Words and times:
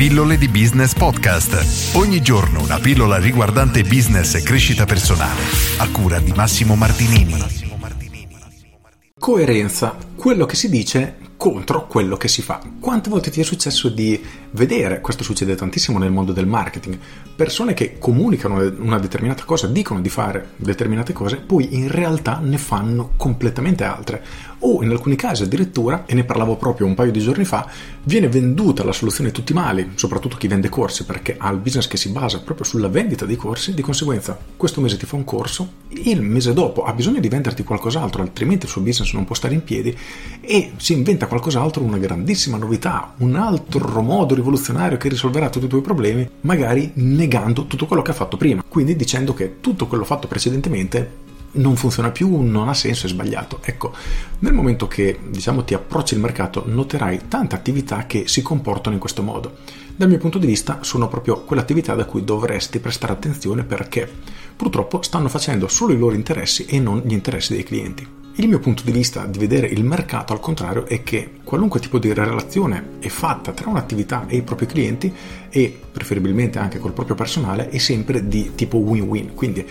Pillole 0.00 0.38
di 0.38 0.48
Business 0.48 0.94
Podcast. 0.94 1.94
Ogni 1.94 2.22
giorno 2.22 2.62
una 2.62 2.78
pillola 2.78 3.18
riguardante 3.18 3.82
business 3.82 4.34
e 4.34 4.42
crescita 4.42 4.86
personale. 4.86 5.42
A 5.76 5.90
cura 5.90 6.18
di 6.20 6.32
Massimo 6.32 6.74
Martinini. 6.74 7.34
Coerenza, 9.18 9.94
quello 10.16 10.46
che 10.46 10.56
si 10.56 10.70
dice 10.70 11.18
contro 11.36 11.86
quello 11.86 12.16
che 12.16 12.28
si 12.28 12.40
fa. 12.40 12.60
Quante 12.80 13.08
volte 13.10 13.30
ti 13.30 13.40
è 13.40 13.44
successo 13.44 13.88
di 13.88 14.22
vedere, 14.52 15.00
questo 15.00 15.22
succede 15.22 15.54
tantissimo 15.54 15.98
nel 15.98 16.10
mondo 16.10 16.32
del 16.32 16.46
marketing, 16.46 16.98
persone 17.36 17.72
che 17.72 17.98
comunicano 17.98 18.56
una 18.78 18.98
determinata 18.98 19.44
cosa, 19.44 19.66
dicono 19.66 20.00
di 20.00 20.08
fare 20.08 20.50
determinate 20.56 21.14
cose, 21.14 21.36
poi 21.36 21.74
in 21.76 21.88
realtà 21.88 22.40
ne 22.42 22.58
fanno 22.58 23.12
completamente 23.16 23.84
altre. 23.84 24.22
O 24.60 24.82
in 24.82 24.90
alcuni 24.90 25.16
casi 25.16 25.44
addirittura, 25.44 26.04
e 26.06 26.14
ne 26.14 26.24
parlavo 26.24 26.56
proprio 26.56 26.86
un 26.86 26.94
paio 26.94 27.10
di 27.10 27.20
giorni 27.20 27.44
fa, 27.44 27.66
viene 28.04 28.28
venduta 28.28 28.84
la 28.84 28.92
soluzione 28.92 29.30
tutti 29.30 29.54
mali, 29.54 29.92
soprattutto 29.94 30.36
chi 30.36 30.48
vende 30.48 30.68
corsi, 30.68 31.04
perché 31.04 31.36
ha 31.38 31.50
il 31.50 31.58
business 31.58 31.86
che 31.86 31.96
si 31.96 32.10
basa 32.10 32.40
proprio 32.40 32.66
sulla 32.66 32.88
vendita 32.88 33.24
dei 33.24 33.36
corsi, 33.36 33.72
di 33.72 33.82
conseguenza 33.82 34.38
questo 34.56 34.80
mese 34.80 34.98
ti 34.98 35.06
fa 35.06 35.16
un 35.16 35.24
corso, 35.24 35.72
il 35.88 36.20
mese 36.20 36.52
dopo 36.52 36.84
ha 36.84 36.92
bisogno 36.92 37.20
di 37.20 37.28
venderti 37.28 37.64
qualcos'altro, 37.64 38.22
altrimenti 38.22 38.66
il 38.66 38.70
suo 38.70 38.82
business 38.82 39.12
non 39.14 39.24
può 39.24 39.34
stare 39.34 39.54
in 39.54 39.64
piedi, 39.64 39.96
e 40.40 40.72
si 40.76 40.92
inventa 40.92 41.26
qualcos'altro, 41.26 41.82
una 41.82 41.98
grandissima 41.98 42.58
novità, 42.58 43.14
un 43.18 43.36
altro 43.36 44.02
modo 44.02 44.34
rivoluzionario 44.34 44.98
che 44.98 45.08
risolverà 45.08 45.48
tutti 45.48 45.64
i 45.64 45.68
tuoi 45.68 45.80
problemi, 45.80 46.28
magari 46.42 46.90
negando 46.94 47.66
tutto 47.66 47.86
quello 47.86 48.02
che 48.02 48.10
ha 48.10 48.14
fatto 48.14 48.36
prima, 48.36 48.62
quindi 48.66 48.94
dicendo 48.94 49.32
che 49.32 49.60
tutto 49.60 49.86
quello 49.86 50.04
fatto 50.04 50.28
precedentemente 50.28 51.28
non 51.52 51.76
funziona 51.76 52.10
più, 52.10 52.40
non 52.40 52.68
ha 52.68 52.74
senso, 52.74 53.06
è 53.06 53.08
sbagliato. 53.08 53.60
Ecco, 53.62 53.92
nel 54.40 54.52
momento 54.52 54.86
che 54.86 55.18
diciamo 55.28 55.64
ti 55.64 55.74
approcci 55.74 56.14
il 56.14 56.20
mercato, 56.20 56.64
noterai 56.66 57.22
tante 57.28 57.54
attività 57.54 58.06
che 58.06 58.28
si 58.28 58.42
comportano 58.42 58.94
in 58.94 59.00
questo 59.00 59.22
modo. 59.22 59.56
Dal 59.96 60.08
mio 60.08 60.18
punto 60.18 60.38
di 60.38 60.46
vista 60.46 60.78
sono 60.82 61.08
proprio 61.08 61.42
quelle 61.42 61.62
attività 61.62 61.94
da 61.94 62.06
cui 62.06 62.24
dovresti 62.24 62.78
prestare 62.78 63.12
attenzione 63.12 63.64
perché 63.64 64.10
purtroppo 64.56 65.02
stanno 65.02 65.28
facendo 65.28 65.68
solo 65.68 65.92
i 65.92 65.98
loro 65.98 66.14
interessi 66.14 66.64
e 66.66 66.78
non 66.78 67.02
gli 67.04 67.12
interessi 67.12 67.54
dei 67.54 67.64
clienti. 67.64 68.18
Il 68.36 68.48
mio 68.48 68.60
punto 68.60 68.84
di 68.84 68.92
vista 68.92 69.26
di 69.26 69.38
vedere 69.38 69.66
il 69.66 69.84
mercato 69.84 70.32
al 70.32 70.40
contrario 70.40 70.86
è 70.86 71.02
che 71.02 71.32
qualunque 71.44 71.80
tipo 71.80 71.98
di 71.98 72.14
relazione 72.14 72.92
è 73.00 73.08
fatta 73.08 73.52
tra 73.52 73.68
un'attività 73.68 74.24
e 74.28 74.36
i 74.36 74.42
propri 74.42 74.66
clienti 74.66 75.12
e 75.50 75.78
preferibilmente 75.92 76.58
anche 76.58 76.78
col 76.78 76.92
proprio 76.92 77.16
personale 77.16 77.68
è 77.68 77.78
sempre 77.78 78.26
di 78.26 78.52
tipo 78.54 78.78
win-win. 78.78 79.34
Quindi 79.34 79.66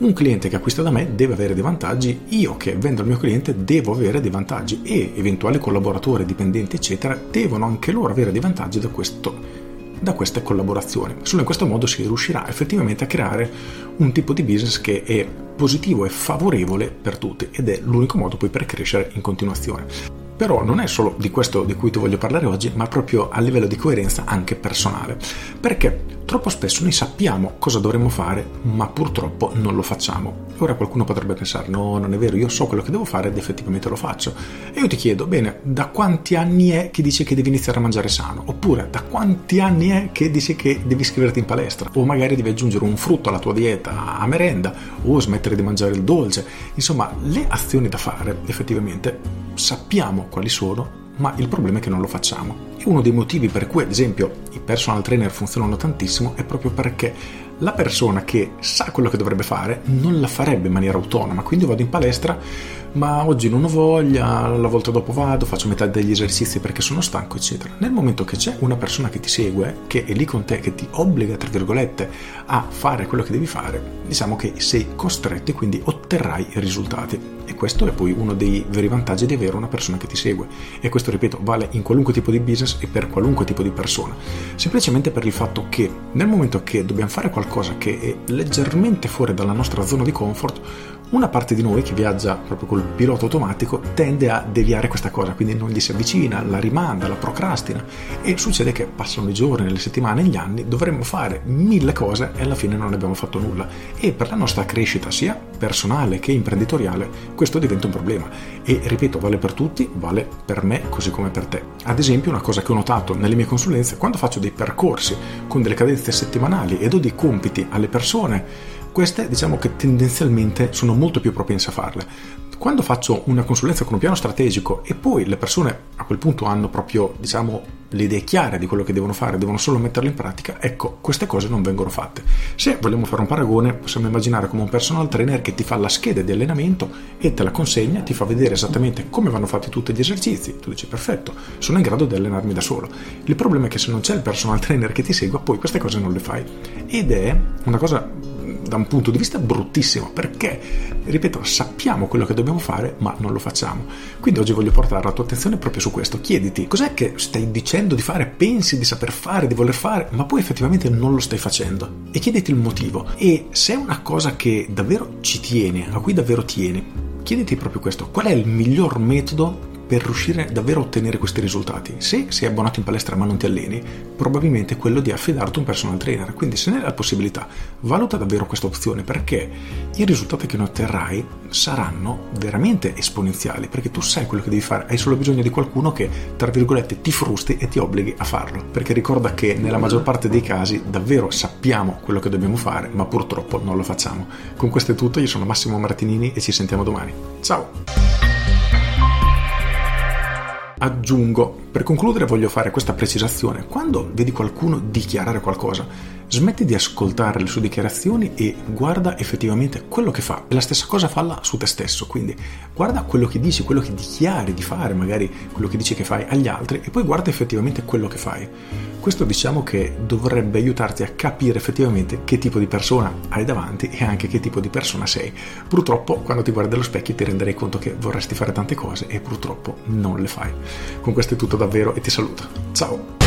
un 0.00 0.12
cliente 0.14 0.48
che 0.48 0.56
acquista 0.56 0.82
da 0.82 0.90
me 0.90 1.14
deve 1.14 1.34
avere 1.34 1.52
dei 1.52 1.62
vantaggi, 1.62 2.22
io 2.28 2.56
che 2.56 2.74
vendo 2.76 3.02
al 3.02 3.06
mio 3.06 3.18
cliente 3.18 3.64
devo 3.64 3.92
avere 3.92 4.20
dei 4.20 4.30
vantaggi 4.30 4.80
e 4.82 5.12
eventuali 5.14 5.58
collaboratori, 5.58 6.24
dipendenti 6.24 6.76
eccetera 6.76 7.18
devono 7.30 7.66
anche 7.66 7.92
loro 7.92 8.10
avere 8.10 8.32
dei 8.32 8.40
vantaggi 8.40 8.78
da 8.78 8.88
questo 8.88 9.68
da 10.00 10.14
queste 10.14 10.42
collaborazioni. 10.42 11.16
Solo 11.22 11.40
in 11.40 11.44
questo 11.44 11.66
modo 11.66 11.86
si 11.86 12.00
riuscirà 12.00 12.48
effettivamente 12.48 13.04
a 13.04 13.06
creare 13.06 13.50
un 13.96 14.12
tipo 14.12 14.32
di 14.32 14.42
business 14.42 14.80
che 14.80 15.02
è 15.02 15.26
positivo 15.26 16.06
e 16.06 16.08
favorevole 16.08 16.90
per 16.90 17.18
tutti 17.18 17.48
ed 17.50 17.68
è 17.68 17.80
l'unico 17.84 18.16
modo 18.16 18.38
poi 18.38 18.48
per 18.48 18.64
crescere 18.64 19.10
in 19.12 19.20
continuazione. 19.20 19.84
Però 20.34 20.64
non 20.64 20.80
è 20.80 20.86
solo 20.86 21.14
di 21.18 21.28
questo 21.28 21.64
di 21.64 21.74
cui 21.74 21.90
ti 21.90 21.98
voglio 21.98 22.16
parlare 22.16 22.46
oggi, 22.46 22.72
ma 22.74 22.86
proprio 22.86 23.28
a 23.28 23.42
livello 23.42 23.66
di 23.66 23.76
coerenza 23.76 24.22
anche 24.24 24.54
personale. 24.54 25.18
Perché 25.60 26.09
troppo 26.30 26.48
spesso 26.48 26.84
noi 26.84 26.92
sappiamo 26.92 27.54
cosa 27.58 27.80
dovremmo 27.80 28.08
fare, 28.08 28.48
ma 28.62 28.86
purtroppo 28.86 29.50
non 29.52 29.74
lo 29.74 29.82
facciamo. 29.82 30.46
Ora 30.58 30.76
qualcuno 30.76 31.02
potrebbe 31.02 31.34
pensare, 31.34 31.66
no, 31.66 31.98
non 31.98 32.14
è 32.14 32.18
vero, 32.18 32.36
io 32.36 32.48
so 32.48 32.66
quello 32.66 32.84
che 32.84 32.92
devo 32.92 33.04
fare 33.04 33.30
ed 33.30 33.36
effettivamente 33.36 33.88
lo 33.88 33.96
faccio. 33.96 34.32
E 34.72 34.78
io 34.78 34.86
ti 34.86 34.94
chiedo, 34.94 35.26
bene, 35.26 35.58
da 35.62 35.88
quanti 35.88 36.36
anni 36.36 36.68
è 36.68 36.90
che 36.92 37.02
dici 37.02 37.24
che 37.24 37.34
devi 37.34 37.48
iniziare 37.48 37.78
a 37.78 37.80
mangiare 37.80 38.06
sano? 38.06 38.44
Oppure 38.46 38.86
da 38.88 39.02
quanti 39.02 39.58
anni 39.58 39.88
è 39.88 40.10
che 40.12 40.30
dici 40.30 40.54
che 40.54 40.80
devi 40.86 41.00
iscriverti 41.00 41.40
in 41.40 41.46
palestra? 41.46 41.90
O 41.94 42.04
magari 42.04 42.36
devi 42.36 42.50
aggiungere 42.50 42.84
un 42.84 42.96
frutto 42.96 43.28
alla 43.28 43.40
tua 43.40 43.52
dieta 43.52 44.16
a 44.16 44.24
merenda? 44.28 44.72
O 45.02 45.18
smettere 45.18 45.56
di 45.56 45.62
mangiare 45.62 45.90
il 45.90 46.04
dolce? 46.04 46.46
Insomma, 46.74 47.12
le 47.22 47.44
azioni 47.48 47.88
da 47.88 47.98
fare 47.98 48.36
effettivamente 48.46 49.18
sappiamo 49.54 50.28
quali 50.30 50.48
sono, 50.48 51.09
ma 51.20 51.34
il 51.36 51.48
problema 51.48 51.78
è 51.78 51.80
che 51.80 51.90
non 51.90 52.00
lo 52.00 52.06
facciamo. 52.06 52.68
E 52.78 52.82
uno 52.86 53.02
dei 53.02 53.12
motivi 53.12 53.48
per 53.48 53.66
cui, 53.66 53.82
ad 53.82 53.90
esempio, 53.90 54.32
i 54.52 54.58
personal 54.58 55.02
trainer 55.02 55.30
funzionano 55.30 55.76
tantissimo 55.76 56.32
è 56.34 56.44
proprio 56.44 56.70
perché 56.70 57.14
la 57.58 57.72
persona 57.72 58.24
che 58.24 58.52
sa 58.60 58.90
quello 58.90 59.10
che 59.10 59.18
dovrebbe 59.18 59.42
fare 59.42 59.82
non 59.84 60.18
la 60.18 60.26
farebbe 60.26 60.68
in 60.68 60.72
maniera 60.72 60.96
autonoma. 60.96 61.42
Quindi 61.42 61.66
vado 61.66 61.82
in 61.82 61.90
palestra 61.90 62.38
ma 62.92 63.24
oggi 63.24 63.48
non 63.48 63.62
ho 63.62 63.68
voglia, 63.68 64.48
la 64.48 64.66
volta 64.66 64.90
dopo 64.90 65.12
vado, 65.12 65.46
faccio 65.46 65.68
metà 65.68 65.86
degli 65.86 66.10
esercizi 66.10 66.58
perché 66.58 66.82
sono 66.82 67.00
stanco, 67.00 67.36
eccetera. 67.36 67.74
Nel 67.78 67.92
momento 67.92 68.24
che 68.24 68.36
c'è 68.36 68.56
una 68.60 68.76
persona 68.76 69.08
che 69.08 69.20
ti 69.20 69.28
segue, 69.28 69.82
che 69.86 70.04
è 70.04 70.12
lì 70.12 70.24
con 70.24 70.44
te, 70.44 70.58
che 70.58 70.74
ti 70.74 70.88
obbliga, 70.92 71.36
tra 71.36 71.48
virgolette, 71.48 72.10
a 72.46 72.64
fare 72.68 73.06
quello 73.06 73.22
che 73.22 73.30
devi 73.30 73.46
fare, 73.46 73.80
diciamo 74.06 74.34
che 74.34 74.54
sei 74.56 74.88
costretto 74.96 75.52
e 75.52 75.54
quindi 75.54 75.80
otterrai 75.84 76.46
i 76.54 76.60
risultati. 76.60 77.38
E 77.50 77.56
questo 77.56 77.84
è 77.84 77.90
poi 77.90 78.12
uno 78.16 78.32
dei 78.32 78.64
veri 78.68 78.86
vantaggi 78.86 79.26
di 79.26 79.34
avere 79.34 79.56
una 79.56 79.66
persona 79.66 79.96
che 79.96 80.06
ti 80.06 80.14
segue. 80.14 80.46
E 80.78 80.88
questo, 80.88 81.10
ripeto, 81.10 81.40
vale 81.42 81.66
in 81.72 81.82
qualunque 81.82 82.12
tipo 82.12 82.30
di 82.30 82.38
business 82.38 82.76
e 82.78 82.86
per 82.86 83.08
qualunque 83.08 83.44
tipo 83.44 83.64
di 83.64 83.70
persona. 83.70 84.14
Semplicemente 84.54 85.10
per 85.10 85.26
il 85.26 85.32
fatto 85.32 85.66
che 85.68 85.90
nel 86.12 86.28
momento 86.28 86.62
che 86.62 86.84
dobbiamo 86.84 87.10
fare 87.10 87.28
qualcosa 87.28 87.76
che 87.76 87.98
è 87.98 88.30
leggermente 88.30 89.08
fuori 89.08 89.34
dalla 89.34 89.50
nostra 89.50 89.84
zona 89.84 90.04
di 90.04 90.12
comfort, 90.12 90.60
una 91.10 91.26
parte 91.26 91.56
di 91.56 91.62
noi 91.62 91.82
che 91.82 91.92
viaggia 91.92 92.36
proprio 92.36 92.68
col 92.68 92.82
pilota 92.82 93.24
automatico 93.24 93.82
tende 93.94 94.30
a 94.30 94.46
deviare 94.48 94.86
questa 94.86 95.10
cosa, 95.10 95.32
quindi 95.32 95.56
non 95.56 95.70
gli 95.70 95.80
si 95.80 95.90
avvicina, 95.90 96.44
la 96.44 96.60
rimanda, 96.60 97.08
la 97.08 97.16
procrastina 97.16 97.84
e 98.22 98.38
succede 98.38 98.70
che 98.70 98.84
passano 98.86 99.28
i 99.28 99.32
giorni, 99.32 99.68
le 99.68 99.78
settimane, 99.80 100.22
gli 100.22 100.36
anni, 100.36 100.68
dovremmo 100.68 101.02
fare 101.02 101.40
mille 101.46 101.92
cose 101.92 102.30
e 102.36 102.42
alla 102.42 102.54
fine 102.54 102.76
non 102.76 102.92
abbiamo 102.92 103.14
fatto 103.14 103.40
nulla 103.40 103.66
e 103.96 104.12
per 104.12 104.28
la 104.28 104.36
nostra 104.36 104.64
crescita 104.64 105.10
sia 105.10 105.49
personale 105.60 106.18
che 106.20 106.32
imprenditoriale 106.32 107.10
questo 107.34 107.58
diventa 107.58 107.86
un 107.86 107.92
problema 107.92 108.28
e 108.64 108.80
ripeto 108.82 109.18
vale 109.18 109.36
per 109.36 109.52
tutti, 109.52 109.88
vale 109.92 110.26
per 110.42 110.64
me 110.64 110.88
così 110.88 111.10
come 111.10 111.28
per 111.28 111.44
te. 111.44 111.62
Ad 111.84 111.98
esempio 111.98 112.30
una 112.30 112.40
cosa 112.40 112.62
che 112.62 112.72
ho 112.72 112.74
notato 112.74 113.14
nelle 113.14 113.34
mie 113.34 113.44
consulenze 113.44 113.98
quando 113.98 114.16
faccio 114.16 114.40
dei 114.40 114.52
percorsi 114.52 115.14
con 115.46 115.60
delle 115.60 115.74
cadenze 115.74 116.12
settimanali 116.12 116.78
e 116.78 116.88
do 116.88 116.98
dei 116.98 117.14
compiti 117.14 117.66
alle 117.68 117.88
persone 117.88 118.78
queste 118.90 119.28
diciamo 119.28 119.58
che 119.58 119.76
tendenzialmente 119.76 120.72
sono 120.72 120.94
molto 120.94 121.20
più 121.20 121.32
propense 121.32 121.68
a 121.68 121.72
farle. 121.72 122.06
Quando 122.56 122.80
faccio 122.80 123.22
una 123.26 123.44
consulenza 123.44 123.84
con 123.84 123.94
un 123.94 124.00
piano 124.00 124.14
strategico 124.14 124.82
e 124.84 124.94
poi 124.94 125.26
le 125.26 125.36
persone 125.36 125.78
a 125.96 126.04
quel 126.04 126.18
punto 126.18 126.46
hanno 126.46 126.68
proprio, 126.68 127.14
diciamo, 127.18 127.79
le 127.90 128.02
idee 128.04 128.22
chiare 128.22 128.58
di 128.58 128.66
quello 128.66 128.84
che 128.84 128.92
devono 128.92 129.12
fare, 129.12 129.38
devono 129.38 129.58
solo 129.58 129.78
metterle 129.78 130.10
in 130.10 130.14
pratica, 130.14 130.56
ecco, 130.60 130.98
queste 131.00 131.26
cose 131.26 131.48
non 131.48 131.62
vengono 131.62 131.90
fatte. 131.90 132.22
Se 132.54 132.78
vogliamo 132.80 133.04
fare 133.04 133.22
un 133.22 133.26
paragone, 133.26 133.74
possiamo 133.74 134.06
immaginare 134.06 134.48
come 134.48 134.62
un 134.62 134.68
personal 134.68 135.08
trainer 135.08 135.42
che 135.42 135.54
ti 135.54 135.64
fa 135.64 135.76
la 135.76 135.88
scheda 135.88 136.22
di 136.22 136.32
allenamento 136.32 136.90
e 137.18 137.34
te 137.34 137.42
la 137.42 137.50
consegna, 137.50 138.02
ti 138.02 138.14
fa 138.14 138.24
vedere 138.24 138.54
esattamente 138.54 139.08
come 139.10 139.30
vanno 139.30 139.46
fatti 139.46 139.70
tutti 139.70 139.92
gli 139.92 140.00
esercizi. 140.00 140.58
Tu 140.58 140.70
dici, 140.70 140.86
perfetto, 140.86 141.34
sono 141.58 141.78
in 141.78 141.84
grado 141.84 142.04
di 142.04 142.14
allenarmi 142.14 142.52
da 142.52 142.60
solo. 142.60 142.88
Il 143.24 143.34
problema 143.34 143.66
è 143.66 143.68
che 143.68 143.78
se 143.78 143.90
non 143.90 144.00
c'è 144.00 144.14
il 144.14 144.22
personal 144.22 144.58
trainer 144.60 144.92
che 144.92 145.02
ti 145.02 145.12
segua, 145.12 145.40
poi 145.40 145.58
queste 145.58 145.78
cose 145.78 145.98
non 145.98 146.12
le 146.12 146.20
fai. 146.20 146.44
Ed 146.86 147.10
è 147.10 147.36
una 147.64 147.78
cosa 147.78 148.08
da 148.70 148.76
un 148.76 148.86
punto 148.86 149.10
di 149.10 149.18
vista 149.18 149.38
bruttissimo 149.38 150.10
perché, 150.14 150.60
ripeto, 151.04 151.42
sappiamo 151.42 152.06
quello 152.06 152.24
che 152.24 152.34
dobbiamo 152.34 152.60
fare 152.60 152.94
ma 152.98 153.14
non 153.18 153.32
lo 153.32 153.40
facciamo. 153.40 153.84
Quindi 154.20 154.38
oggi 154.38 154.52
voglio 154.52 154.70
portare 154.70 155.02
la 155.02 155.10
tua 155.10 155.24
attenzione 155.24 155.56
proprio 155.56 155.82
su 155.82 155.90
questo. 155.90 156.20
Chiediti 156.20 156.68
cos'è 156.68 156.94
che 156.94 157.14
stai 157.16 157.50
dicendo 157.50 157.96
di 157.96 158.00
fare, 158.00 158.26
pensi 158.26 158.78
di 158.78 158.84
saper 158.84 159.10
fare, 159.10 159.48
di 159.48 159.54
voler 159.54 159.74
fare, 159.74 160.06
ma 160.12 160.24
poi 160.24 160.38
effettivamente 160.38 160.88
non 160.88 161.12
lo 161.12 161.18
stai 161.18 161.38
facendo. 161.38 162.04
E 162.12 162.20
chiediti 162.20 162.52
il 162.52 162.56
motivo. 162.56 163.06
E 163.16 163.48
se 163.50 163.72
è 163.72 163.76
una 163.76 164.00
cosa 164.02 164.36
che 164.36 164.68
davvero 164.70 165.16
ci 165.20 165.40
tiene, 165.40 165.88
a 165.90 165.98
cui 165.98 166.12
davvero 166.12 166.44
tieni, 166.44 166.84
chiediti 167.24 167.56
proprio 167.56 167.80
questo. 167.80 168.08
Qual 168.08 168.26
è 168.26 168.30
il 168.30 168.46
miglior 168.46 169.00
metodo 169.00 169.69
per 169.90 170.04
riuscire 170.04 170.48
davvero 170.52 170.82
a 170.82 170.84
ottenere 170.84 171.18
questi 171.18 171.40
risultati. 171.40 171.96
Se 171.98 172.26
sei 172.28 172.46
abbonato 172.46 172.78
in 172.78 172.84
palestra 172.84 173.16
ma 173.16 173.24
non 173.24 173.38
ti 173.38 173.46
alleni, 173.46 173.82
probabilmente 174.14 174.74
è 174.74 174.76
quello 174.76 175.00
di 175.00 175.10
affidarti 175.10 175.56
a 175.56 175.58
un 175.58 175.64
personal 175.64 175.98
trainer. 175.98 176.32
Quindi 176.32 176.54
se 176.54 176.70
ne 176.70 176.76
hai 176.76 176.82
la 176.84 176.92
possibilità, 176.92 177.48
valuta 177.80 178.16
davvero 178.16 178.46
questa 178.46 178.68
opzione 178.68 179.02
perché 179.02 179.50
i 179.96 180.04
risultati 180.04 180.46
che 180.46 180.56
ne 180.56 180.62
otterrai 180.62 181.26
saranno 181.48 182.28
veramente 182.38 182.96
esponenziali 182.96 183.66
perché 183.66 183.90
tu 183.90 184.00
sai 184.00 184.26
quello 184.26 184.44
che 184.44 184.50
devi 184.50 184.62
fare, 184.62 184.86
hai 184.88 184.96
solo 184.96 185.16
bisogno 185.16 185.42
di 185.42 185.50
qualcuno 185.50 185.92
che, 185.92 186.08
tra 186.36 186.52
virgolette, 186.52 187.00
ti 187.00 187.10
frusti 187.10 187.56
e 187.56 187.66
ti 187.66 187.80
obblighi 187.80 188.14
a 188.16 188.24
farlo. 188.24 188.66
Perché 188.70 188.92
ricorda 188.92 189.34
che 189.34 189.54
nella 189.54 189.78
maggior 189.78 190.04
parte 190.04 190.28
dei 190.28 190.40
casi 190.40 190.84
davvero 190.86 191.32
sappiamo 191.32 191.98
quello 192.00 192.20
che 192.20 192.28
dobbiamo 192.28 192.54
fare, 192.54 192.88
ma 192.92 193.06
purtroppo 193.06 193.60
non 193.60 193.76
lo 193.76 193.82
facciamo. 193.82 194.28
Con 194.56 194.68
questo 194.68 194.92
è 194.92 194.94
tutto, 194.94 195.18
io 195.18 195.26
sono 195.26 195.44
Massimo 195.44 195.80
Martinini 195.80 196.30
e 196.32 196.40
ci 196.40 196.52
sentiamo 196.52 196.84
domani. 196.84 197.12
Ciao! 197.40 198.09
Aggiungo, 200.82 201.54
per 201.70 201.82
concludere 201.82 202.24
voglio 202.24 202.48
fare 202.48 202.70
questa 202.70 202.94
precisazione, 202.94 203.66
quando 203.66 204.10
vedi 204.14 204.32
qualcuno 204.32 204.80
dichiarare 204.80 205.40
qualcosa, 205.40 205.86
smetti 206.30 206.64
di 206.64 206.74
ascoltare 206.74 207.40
le 207.40 207.46
sue 207.46 207.60
dichiarazioni 207.60 208.32
e 208.34 208.54
guarda 208.66 209.18
effettivamente 209.18 209.84
quello 209.88 210.10
che 210.10 210.22
fa. 210.22 210.44
E 210.48 210.54
la 210.54 210.60
stessa 210.60 210.86
cosa 210.86 211.08
falla 211.08 211.40
su 211.42 211.56
te 211.56 211.66
stesso, 211.66 212.06
quindi 212.06 212.36
guarda 212.74 213.02
quello 213.02 213.26
che 213.26 213.40
dici, 213.40 213.64
quello 213.64 213.80
che 213.80 213.92
dichiari 213.92 214.54
di 214.54 214.62
fare, 214.62 214.94
magari 214.94 215.30
quello 215.52 215.68
che 215.68 215.76
dici 215.76 215.94
che 215.94 216.04
fai 216.04 216.24
agli 216.28 216.48
altri 216.48 216.80
e 216.84 216.90
poi 216.90 217.02
guarda 217.02 217.30
effettivamente 217.30 217.82
quello 217.84 218.06
che 218.08 218.16
fai. 218.16 218.48
Questo 219.00 219.24
diciamo 219.24 219.62
che 219.62 219.96
dovrebbe 220.04 220.58
aiutarti 220.58 221.02
a 221.02 221.08
capire 221.08 221.58
effettivamente 221.58 222.20
che 222.24 222.36
tipo 222.36 222.58
di 222.58 222.66
persona 222.66 223.12
hai 223.30 223.46
davanti 223.46 223.88
e 223.88 224.04
anche 224.04 224.28
che 224.28 224.40
tipo 224.40 224.60
di 224.60 224.68
persona 224.68 225.06
sei. 225.06 225.32
Purtroppo 225.66 226.16
quando 226.16 226.42
ti 226.42 226.50
guardi 226.50 226.74
allo 226.74 226.82
specchio 226.82 227.14
ti 227.14 227.24
renderai 227.24 227.54
conto 227.54 227.78
che 227.78 227.96
vorresti 227.98 228.34
fare 228.34 228.52
tante 228.52 228.74
cose 228.74 229.06
e 229.08 229.20
purtroppo 229.20 229.78
non 229.86 230.20
le 230.20 230.28
fai. 230.28 230.52
Con 231.00 231.14
questo 231.14 231.34
è 231.34 231.36
tutto 231.36 231.56
davvero 231.56 231.94
e 231.94 232.00
ti 232.00 232.10
saluto. 232.10 232.46
Ciao! 232.72 233.19